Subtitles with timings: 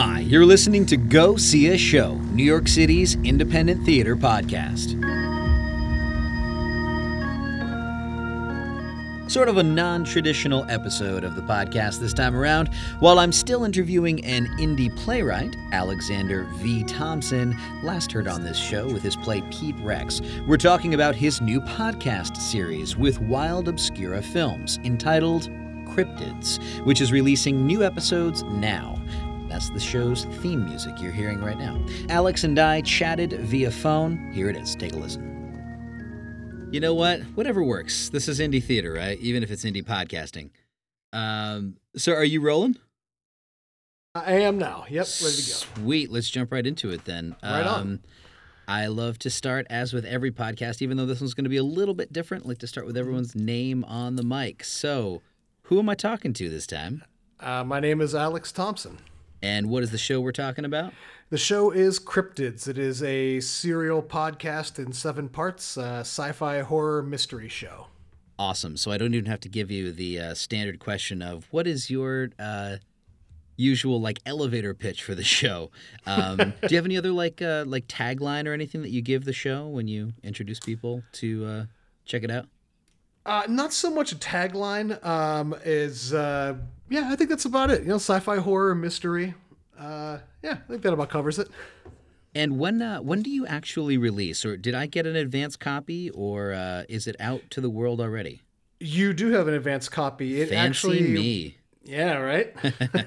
[0.00, 4.92] Hi, you're listening to Go See a Show, New York City's independent theater podcast.
[9.28, 12.72] Sort of a non traditional episode of the podcast this time around.
[13.00, 16.84] While I'm still interviewing an indie playwright, Alexander V.
[16.84, 21.40] Thompson, last heard on this show with his play Pete Rex, we're talking about his
[21.40, 25.50] new podcast series with Wild Obscura Films entitled
[25.88, 28.96] Cryptids, which is releasing new episodes now.
[29.48, 31.82] That's the show's theme music you're hearing right now.
[32.08, 34.30] Alex and I chatted via phone.
[34.32, 34.76] Here it is.
[34.76, 36.68] Take a listen.
[36.70, 37.20] You know what?
[37.34, 38.10] Whatever works.
[38.10, 39.18] This is indie theater, right?
[39.20, 40.50] Even if it's indie podcasting.
[41.12, 42.76] Um, so are you rolling?
[44.14, 44.84] I am now.
[44.88, 45.56] Yep, ready to go.
[45.82, 46.10] Sweet.
[46.10, 47.36] Let's jump right into it then.
[47.42, 47.80] Right on.
[47.80, 48.00] Um,
[48.66, 51.56] I love to start, as with every podcast, even though this one's going to be
[51.56, 54.62] a little bit different, I like to start with everyone's name on the mic.
[54.62, 55.22] So,
[55.62, 57.02] who am I talking to this time?
[57.40, 58.98] Uh, my name is Alex Thompson.
[59.42, 60.92] And what is the show we're talking about?
[61.30, 62.66] The show is Cryptids.
[62.66, 67.86] It is a serial podcast in seven parts, uh, sci-fi horror mystery show.
[68.38, 68.76] Awesome.
[68.76, 71.90] So I don't even have to give you the uh, standard question of what is
[71.90, 72.76] your uh,
[73.56, 75.70] usual like elevator pitch for the show.
[76.06, 79.24] Um, do you have any other like uh, like tagline or anything that you give
[79.24, 81.64] the show when you introduce people to uh,
[82.04, 82.46] check it out?
[83.26, 85.04] Uh, not so much a tagline.
[85.04, 86.56] Um, is uh,
[86.88, 87.82] yeah, I think that's about it.
[87.82, 89.34] You know, sci-fi horror mystery.
[89.78, 91.48] Uh, yeah, I think that about covers it.
[92.34, 96.10] And when uh, when do you actually release, or did I get an advance copy,
[96.10, 98.42] or uh, is it out to the world already?
[98.80, 100.40] You do have an advance copy.
[100.40, 101.56] It Fancy actually, me.
[101.82, 102.54] Yeah, right.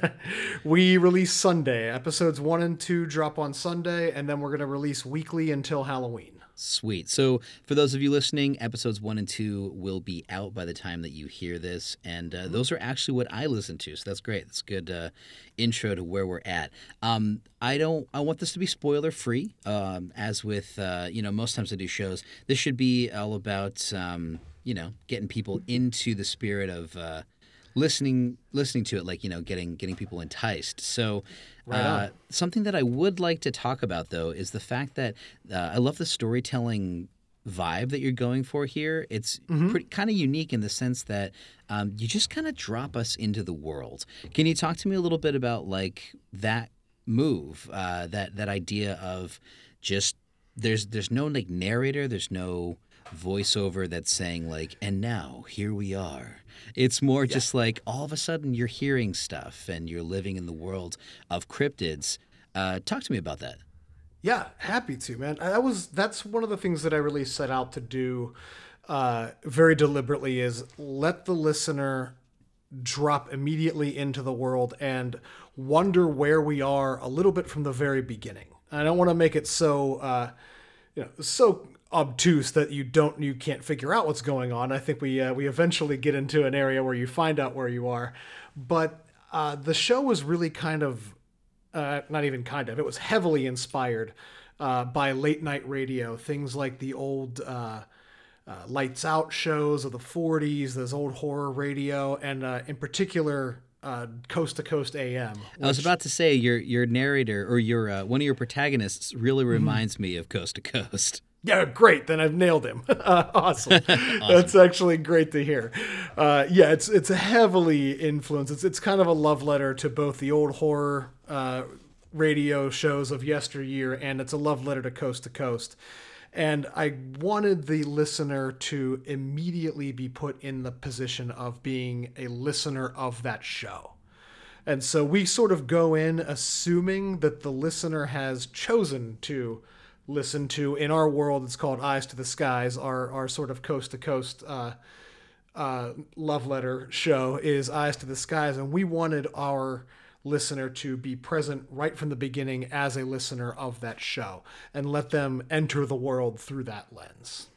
[0.63, 1.89] we release Sunday.
[1.89, 6.40] Episodes one and two drop on Sunday, and then we're gonna release weekly until Halloween.
[6.61, 7.09] Sweet.
[7.09, 10.75] So, for those of you listening, episodes one and two will be out by the
[10.75, 13.95] time that you hear this, and uh, those are actually what I listen to.
[13.95, 14.45] So that's great.
[14.45, 15.09] That's a good uh,
[15.57, 16.69] intro to where we're at.
[17.01, 18.07] Um, I don't.
[18.13, 19.55] I want this to be spoiler free.
[19.65, 23.33] Um, as with uh, you know, most times I do shows, this should be all
[23.33, 26.95] about um, you know getting people into the spirit of.
[27.75, 30.81] Listening listening to it like you know getting getting people enticed.
[30.81, 31.23] So
[31.65, 35.13] Right uh, something that i would like to talk about though is the fact that
[35.53, 37.07] uh, i love the storytelling
[37.47, 39.07] vibe that you're going for here.
[39.09, 41.31] It's pretty kind of unique in the sense that
[41.69, 44.05] um, you just kind of drop us into the world.
[44.33, 46.69] Can you talk to me a little bit about like that
[47.05, 49.39] move uh, that that idea of
[49.81, 50.15] just
[50.55, 52.77] there's there's no like narrator there's no
[53.15, 56.37] voiceover that's saying like and now here we are
[56.75, 60.45] it's more just like all of a sudden you're hearing stuff and you're living in
[60.45, 60.97] the world
[61.29, 62.17] of cryptids
[62.55, 63.57] uh, talk to me about that
[64.21, 65.37] Yeah, happy to, man.
[65.39, 68.33] That was that's one of the things that I really set out to do
[68.87, 72.15] uh, very deliberately is let the listener
[72.83, 75.19] drop immediately into the world and
[75.55, 78.47] wonder where we are a little bit from the very beginning.
[78.71, 80.29] I don't want to make it so uh,
[80.95, 84.71] you know so obtuse that you don't you can't figure out what's going on.
[84.71, 87.67] I think we uh, we eventually get into an area where you find out where
[87.67, 88.13] you are,
[88.55, 91.13] but uh, the show was really kind of
[91.73, 94.13] uh, not even kind of, it was heavily inspired
[94.59, 97.81] uh, by late night radio, things like the old uh,
[98.47, 103.61] uh, lights out shows of the 40s, those old horror radio, and uh, in particular,
[103.83, 105.35] uh, Coast to Coast AM.
[105.59, 109.11] i was about to say your your narrator or your uh, one of your protagonists
[109.15, 112.05] really reminds me of coast to coast Yeah, great.
[112.05, 112.83] Then I've nailed him.
[113.01, 113.81] Uh, awesome.
[113.87, 115.71] That's actually great to hear.
[116.15, 118.53] Uh, yeah, it's it's heavily influenced.
[118.53, 121.63] It's it's kind of a love letter to both the old horror uh,
[122.13, 125.75] radio shows of yesteryear, and it's a love letter to Coast to Coast.
[126.31, 132.27] And I wanted the listener to immediately be put in the position of being a
[132.27, 133.93] listener of that show.
[134.65, 139.63] And so we sort of go in assuming that the listener has chosen to
[140.07, 143.61] listen to, in our world, it's called Eyes to the Skies, our, our sort of
[143.61, 144.73] coast to coast uh,
[145.55, 148.57] uh, love letter show is Eyes to the Skies.
[148.57, 149.85] And we wanted our
[150.23, 154.43] listener to be present right from the beginning as a listener of that show
[154.73, 157.47] and let them enter the world through that lens.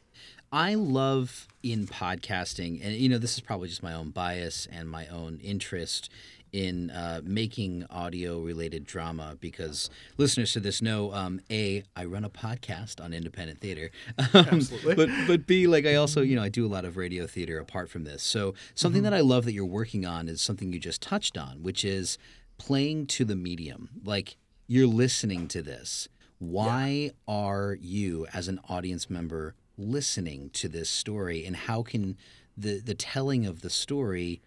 [0.51, 4.89] I love in podcasting, and you know, this is probably just my own bias and
[4.89, 6.09] my own interest
[6.55, 12.23] in uh, making audio related drama because listeners to this know um, a I run
[12.23, 14.95] a podcast on independent theater, um, Absolutely.
[14.95, 17.59] but but b like I also you know I do a lot of radio theater
[17.59, 18.23] apart from this.
[18.23, 21.61] So something that I love that you're working on is something you just touched on,
[21.61, 22.17] which is
[22.57, 23.89] playing to the medium.
[24.05, 26.07] Like you're listening to this.
[26.39, 32.15] Why are you as an audience member listening to this story and how can
[32.55, 34.41] the the telling of the story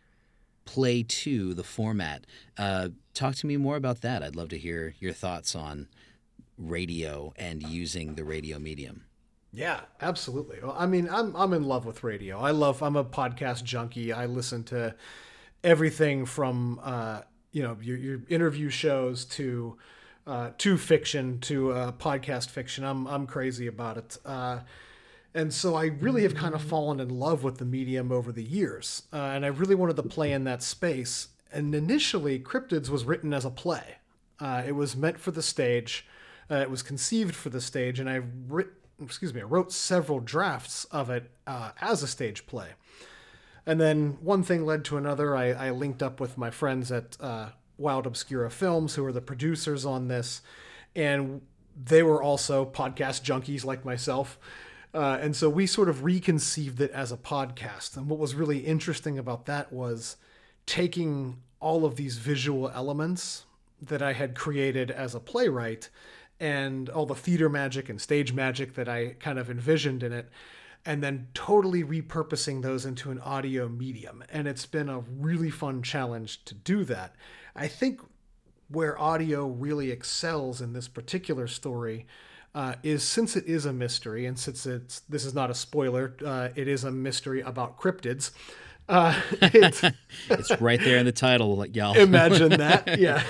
[0.69, 2.27] Play to the format.
[2.59, 4.23] Uh, talk to me more about that.
[4.23, 5.89] I'd love to hear your thoughts on
[6.59, 9.05] radio and using the radio medium.
[9.51, 10.59] Yeah, absolutely.
[10.63, 12.39] Well, I mean, I'm I'm in love with radio.
[12.39, 12.83] I love.
[12.83, 14.13] I'm a podcast junkie.
[14.13, 14.95] I listen to
[15.65, 19.79] everything from uh, you know your, your interview shows to
[20.27, 22.85] uh, to fiction to uh, podcast fiction.
[22.85, 24.19] I'm I'm crazy about it.
[25.39, 28.43] And so I really have kind of fallen in love with the medium over the
[28.43, 31.29] years, uh, and I really wanted to play in that space.
[31.53, 33.99] And initially, Cryptids was written as a play.
[34.41, 36.05] Uh, it was meant for the stage.
[36.51, 40.19] Uh, it was conceived for the stage, and I writ- excuse me, I wrote several
[40.19, 42.71] drafts of it uh, as a stage play.
[43.65, 45.37] And then one thing led to another.
[45.37, 49.21] I, I linked up with my friends at uh, Wild Obscura Films, who are the
[49.21, 50.43] producers on this,
[50.97, 51.43] and
[51.81, 54.37] they were also podcast junkies like myself.
[54.95, 57.97] Uh, and so we sort of reconceived it as a podcast.
[57.97, 60.17] And what was really interesting about that was
[60.67, 63.45] taking all of these visual elements
[63.81, 65.89] that I had created as a playwright
[66.41, 70.29] and all the theater magic and stage magic that I kind of envisioned in it,
[70.87, 74.23] and then totally repurposing those into an audio medium.
[74.31, 77.15] And it's been a really fun challenge to do that.
[77.57, 78.01] I think
[78.69, 82.07] where audio really excels in this particular story
[82.55, 86.15] uh, is since it is a mystery, and since it's this is not a spoiler,
[86.25, 88.31] uh, it is a mystery about cryptids.
[88.89, 89.85] Uh, it's,
[90.31, 91.95] it's right there in the title, like y'all.
[91.99, 92.99] imagine that.
[92.99, 93.23] Yeah,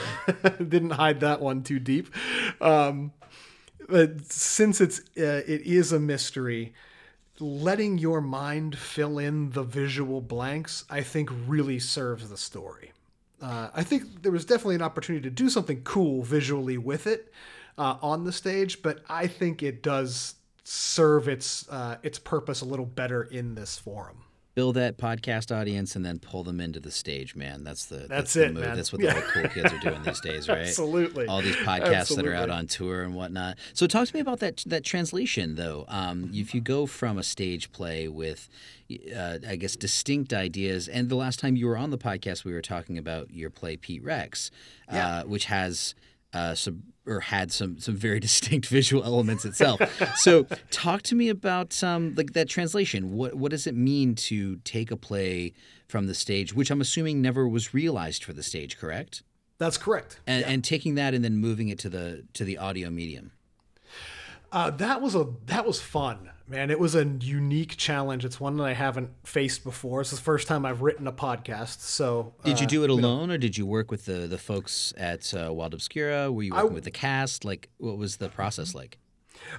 [0.59, 2.15] didn't hide that one too deep.
[2.61, 3.13] Um,
[3.89, 6.75] but since it's uh, it is a mystery,
[7.41, 12.93] letting your mind fill in the visual blanks, I think, really serves the story.
[13.41, 17.33] Uh, I think there was definitely an opportunity to do something cool visually with it
[17.79, 20.35] uh, on the stage, but I think it does
[20.65, 24.25] serve its uh, its purpose a little better in this forum
[24.59, 27.63] build that podcast audience and then pull them into the stage, man.
[27.63, 28.65] That's the that's, that's the move.
[28.65, 28.75] man.
[28.75, 29.15] That's what yeah.
[29.15, 30.59] all the cool kids are doing these days, right?
[30.63, 31.29] Absolutely.
[31.29, 32.33] All these podcasts Absolutely.
[32.33, 33.57] that are out on tour and whatnot.
[33.73, 35.85] So talk to me about that that translation, though.
[35.87, 38.49] Um, if you go from a stage play with,
[39.17, 42.53] uh, I guess, distinct ideas, and the last time you were on the podcast, we
[42.53, 44.51] were talking about your play Pete Rex,
[44.93, 45.19] Yeah.
[45.19, 45.95] uh, which has
[46.33, 49.81] uh, some or had some some very distinct visual elements itself.
[50.17, 53.15] so talk to me about um, like that translation.
[53.15, 55.55] What what does it mean to take a play
[55.89, 59.23] from the stage, which I'm assuming never was realized for the stage, correct?
[59.59, 60.21] That's correct.
[60.27, 63.33] And, and taking that and then moving it to the to the audio medium.
[64.51, 66.71] Uh, that was a that was fun, man.
[66.71, 68.25] It was a unique challenge.
[68.25, 70.01] It's one that I haven't faced before.
[70.01, 71.81] It's the first time I've written a podcast.
[71.81, 74.95] So Did you uh, do it alone, or did you work with the the folks
[74.97, 76.33] at uh, Wild Obscura?
[76.33, 77.45] Were you working with the cast?
[77.45, 78.99] Like, what was the process like?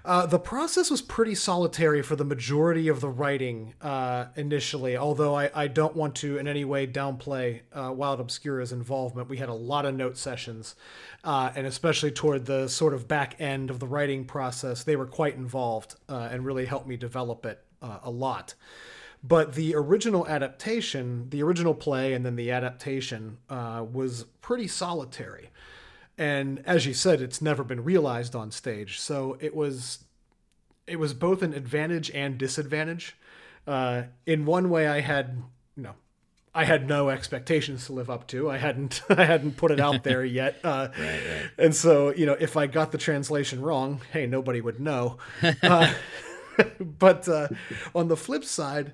[0.05, 5.35] Uh, the process was pretty solitary for the majority of the writing uh, initially, although
[5.35, 9.29] I, I don't want to in any way downplay uh, Wild Obscura's involvement.
[9.29, 10.75] We had a lot of note sessions,
[11.23, 15.05] uh, and especially toward the sort of back end of the writing process, they were
[15.05, 18.53] quite involved uh, and really helped me develop it uh, a lot.
[19.21, 25.49] But the original adaptation, the original play, and then the adaptation uh, was pretty solitary.
[26.17, 28.99] And as you said it's never been realized on stage.
[28.99, 30.05] So it was
[30.87, 33.15] it was both an advantage and disadvantage.
[33.67, 35.43] Uh, in one way i had
[36.53, 40.03] i had no expectations to live up to i hadn't i hadn't put it out
[40.03, 41.49] there yet uh, Right, right.
[41.57, 45.17] and so you know if i got the translation wrong hey nobody would know
[45.63, 45.93] uh,
[46.79, 47.47] but uh,
[47.95, 48.93] on the flip side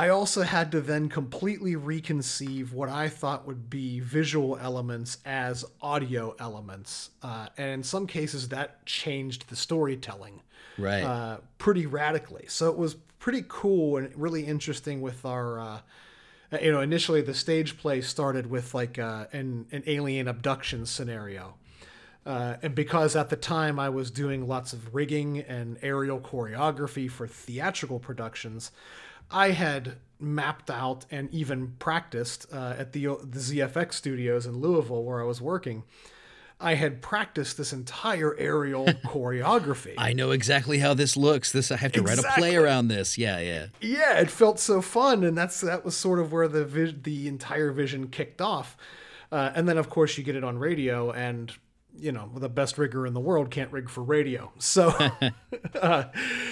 [0.00, 5.64] I also had to then completely reconceive what I thought would be visual elements as
[5.82, 7.10] audio elements.
[7.20, 10.40] Uh, and in some cases, that changed the storytelling
[10.78, 11.02] Right.
[11.02, 12.44] uh, pretty radically.
[12.46, 15.58] So it was pretty cool and really interesting with our.
[16.52, 20.86] Uh, you know, initially the stage play started with like uh, an an alien abduction
[20.86, 21.54] scenario,
[22.24, 27.10] uh, and because at the time I was doing lots of rigging and aerial choreography
[27.10, 28.70] for theatrical productions,
[29.30, 35.04] I had mapped out and even practiced uh, at the the ZFX studios in Louisville
[35.04, 35.84] where I was working.
[36.60, 39.94] I had practiced this entire aerial choreography.
[39.96, 41.52] I know exactly how this looks.
[41.52, 43.16] This I have to write a play around this.
[43.16, 43.66] Yeah, yeah.
[43.80, 47.70] yeah, it felt so fun, and that's that was sort of where the the entire
[47.70, 48.76] vision kicked off.
[49.30, 51.52] Uh, and then, of course, you get it on radio, and
[51.98, 54.52] you know the best rigger in the world can't rig for radio.
[54.58, 54.88] So,
[55.80, 56.04] uh,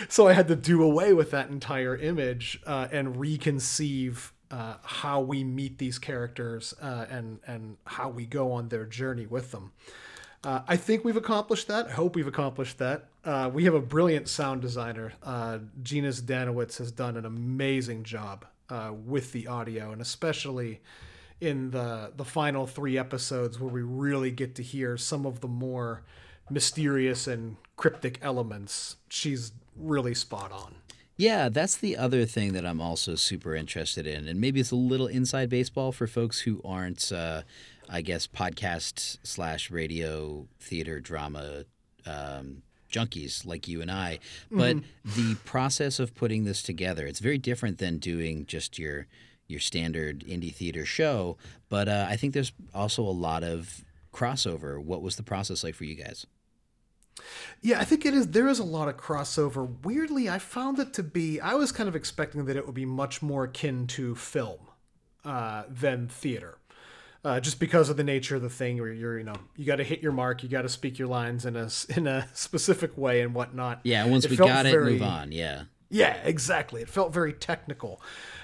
[0.09, 5.21] so I had to do away with that entire image uh, and reconceive uh, how
[5.21, 9.73] we meet these characters uh, and and how we go on their journey with them.
[10.45, 11.87] Uh, I think we've accomplished that.
[11.89, 13.09] I hope we've accomplished that.
[13.25, 15.13] Uh, we have a brilliant sound designer.
[15.23, 20.81] Uh, Gina Zdanowitz has done an amazing job uh, with the audio, and especially
[21.41, 25.49] in the the final three episodes where we really get to hear some of the
[25.49, 26.03] more
[26.49, 28.97] mysterious and cryptic elements.
[29.09, 30.77] She's really spot on.
[31.17, 34.77] Yeah, that's the other thing that I'm also super interested in, and maybe it's a
[34.77, 37.43] little inside baseball for folks who aren't, uh,
[37.89, 41.65] I guess, podcast slash radio theater drama
[42.05, 44.19] um, junkies like you and I.
[44.51, 45.11] But mm-hmm.
[45.17, 49.07] the process of putting this together, it's very different than doing just your
[49.49, 51.39] your standard indie theater show.
[51.69, 54.83] But uh, I think there's also a lot of crossover.
[54.83, 56.27] What was the process like for you guys?
[57.63, 58.29] Yeah, I think it is.
[58.29, 59.83] There is a lot of crossover.
[59.83, 61.41] Weirdly, I found it to be.
[61.41, 64.59] I was kind of expecting that it would be much more akin to film
[65.25, 66.59] uh, than theater,
[67.25, 68.79] uh, just because of the nature of the thing.
[68.79, 71.09] Where you're, you know, you got to hit your mark, you got to speak your
[71.09, 73.81] lines in a in a specific way and whatnot.
[73.83, 75.33] Yeah, once it we got very, it, move on.
[75.33, 75.65] Yeah.
[75.89, 76.83] Yeah, exactly.
[76.83, 78.01] It felt very technical.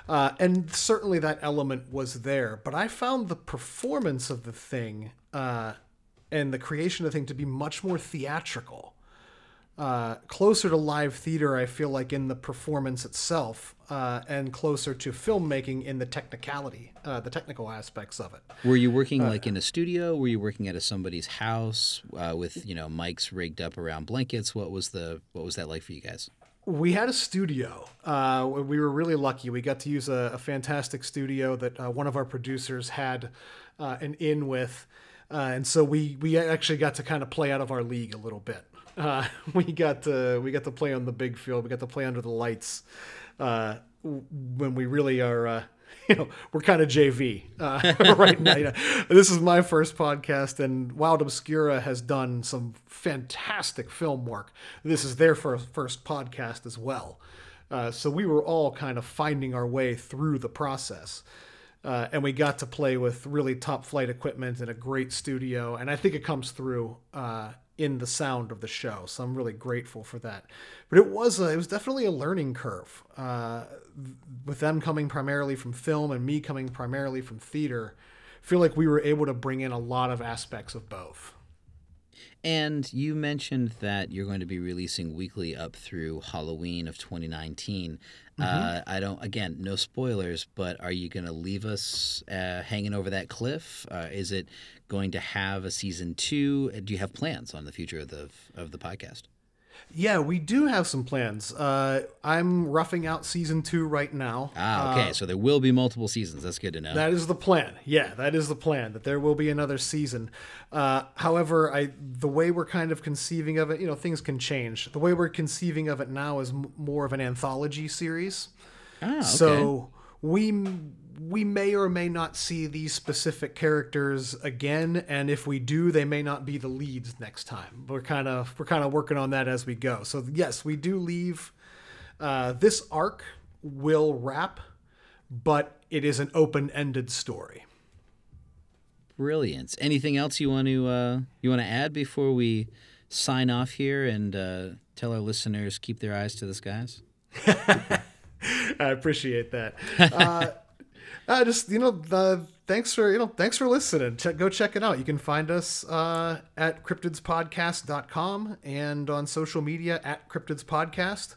[0.09, 2.61] Uh, and certainly that element was there.
[2.63, 5.73] But I found the performance of the thing uh,
[6.33, 8.95] and the creation of the thing to be much more theatrical.
[9.79, 14.93] Uh, closer to live theater, I feel like in the performance itself, uh, and closer
[14.93, 18.41] to filmmaking in the technicality, uh, the technical aspects of it.
[18.65, 20.15] Were you working uh, like in a studio?
[20.15, 24.07] Were you working at a somebody's house uh, with you know mics rigged up around
[24.07, 24.55] blankets?
[24.55, 26.31] What was the what was that like for you guys?
[26.67, 27.89] We had a studio.
[28.05, 29.49] Uh, we were really lucky.
[29.51, 33.31] We got to use a, a fantastic studio that one of our producers had
[33.79, 34.87] an in with.
[35.33, 38.15] Uh, and so we we actually got to kind of play out of our league
[38.15, 38.63] a little bit.
[38.97, 41.65] Uh, we got to we got to play on the big field.
[41.65, 42.83] We got to play under the lights
[43.41, 45.47] uh, when we really are.
[45.47, 45.63] Uh,
[46.09, 48.57] you know, we're kind of JV uh, right now.
[48.57, 48.73] You know,
[49.09, 54.53] this is my first podcast, and Wild Obscura has done some fantastic film work.
[54.85, 57.21] This is their first first podcast as well.
[57.71, 61.23] Uh, so we were all kind of finding our way through the process.
[61.85, 65.75] Uh, and we got to play with really top flight equipment and a great studio.
[65.75, 69.05] And I think it comes through uh, in the sound of the show.
[69.07, 70.45] So I'm really grateful for that.
[70.89, 73.65] But it was a, it was definitely a learning curve uh,
[74.47, 77.97] with them coming primarily from film and me coming primarily from theater.
[78.43, 81.35] I feel like we were able to bring in a lot of aspects of both.
[82.45, 87.99] And you mentioned that you're going to be releasing weekly up through Halloween of 2019.
[88.39, 88.43] Mm-hmm.
[88.43, 92.95] Uh, I don't, again, no spoilers, but are you going to leave us uh, hanging
[92.95, 93.87] over that cliff?
[93.91, 94.49] Uh, is it
[94.89, 96.71] going to have a season two?
[96.71, 99.23] Do you have plans on the future of the of the podcast?
[99.95, 101.53] Yeah, we do have some plans.
[101.53, 104.51] Uh, I'm roughing out season two right now.
[104.57, 105.11] Ah, okay.
[105.11, 106.43] Uh, so there will be multiple seasons.
[106.45, 106.95] That's good to know.
[106.95, 107.75] That is the plan.
[107.85, 108.93] Yeah, that is the plan.
[108.95, 110.31] That there will be another season.
[110.71, 114.39] Uh, however, I the way we're kind of conceiving of it, you know, things can
[114.39, 114.91] change.
[114.93, 118.49] The way we're conceiving of it now is m- more of an anthology series.
[119.03, 119.23] Ah, okay.
[119.23, 119.91] So
[120.23, 120.53] we
[121.21, 126.05] we may or may not see these specific characters again and if we do they
[126.05, 127.87] may not be the leads next time.
[127.89, 130.03] We're kind of we're kind of working on that as we go.
[130.03, 131.53] So yes we do leave
[132.21, 133.25] uh, this arc
[133.63, 134.61] will wrap
[135.31, 137.65] but it is an open-ended story.
[139.17, 139.75] Brilliant.
[139.81, 142.69] Anything else you want to uh, you want to add before we
[143.09, 147.03] sign off here and uh, tell our listeners keep their eyes to the skies?
[147.47, 148.01] I
[148.79, 149.75] appreciate that.
[151.29, 154.17] Uh, just you know, the thanks for you know, thanks for listening.
[154.17, 154.99] Check, go check it out.
[154.99, 161.37] You can find us uh, at cryptidspodcast.com and on social media at cryptidspodcast.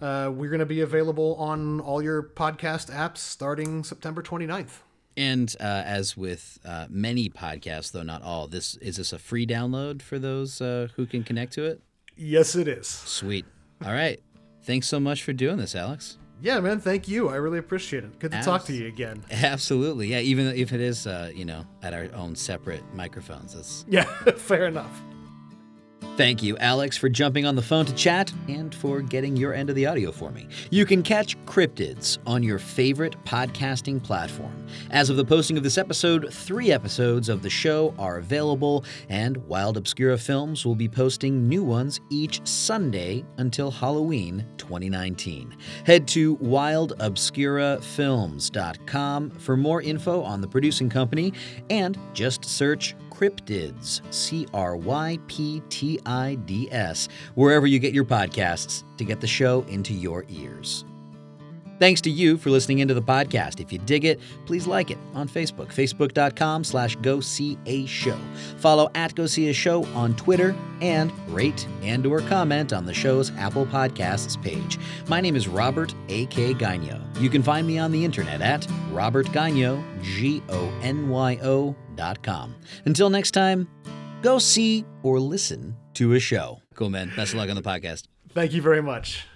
[0.00, 4.82] Uh, we're going to be available on all your podcast apps starting September 29th.
[5.16, 9.46] And uh, as with uh, many podcasts, though not all, this is this a free
[9.46, 11.82] download for those uh, who can connect to it?
[12.16, 12.86] Yes, it is.
[12.86, 13.44] Sweet.
[13.84, 14.22] All right.
[14.62, 16.18] Thanks so much for doing this, Alex.
[16.40, 16.80] Yeah, man.
[16.80, 17.28] Thank you.
[17.28, 18.18] I really appreciate it.
[18.18, 19.24] Good to Abs- talk to you again.
[19.30, 20.08] Absolutely.
[20.08, 20.20] Yeah.
[20.20, 23.54] Even if it is, uh, you know, at our own separate microphones.
[23.54, 24.04] That's yeah.
[24.36, 25.02] fair enough.
[26.18, 29.70] Thank you, Alex, for jumping on the phone to chat and for getting your end
[29.70, 30.48] of the audio for me.
[30.68, 34.66] You can catch Cryptids on your favorite podcasting platform.
[34.90, 39.36] As of the posting of this episode, three episodes of the show are available, and
[39.46, 45.56] Wild Obscura Films will be posting new ones each Sunday until Halloween 2019.
[45.86, 51.32] Head to wildobscurafilms.com for more info on the producing company
[51.70, 57.92] and just search Cryptids, C R Y P T I D S, wherever you get
[57.92, 60.84] your podcasts to get the show into your ears.
[61.78, 63.60] Thanks to you for listening into the podcast.
[63.60, 68.18] If you dig it, please like it on Facebook, facebook.com slash go see a show.
[68.56, 72.94] Follow at go see a show on Twitter and rate and or comment on the
[72.94, 74.78] show's Apple Podcasts page.
[75.08, 76.54] My name is Robert A.K.
[76.54, 77.00] Gonyo.
[77.20, 82.48] You can find me on the internet at Robert robertgonyo, G-O-N-Y-O dot.
[82.86, 83.68] Until next time,
[84.22, 86.62] go see or listen to a show.
[86.74, 87.12] Cool, man.
[87.14, 88.04] Best of luck on the podcast.
[88.30, 89.26] Thank you very much.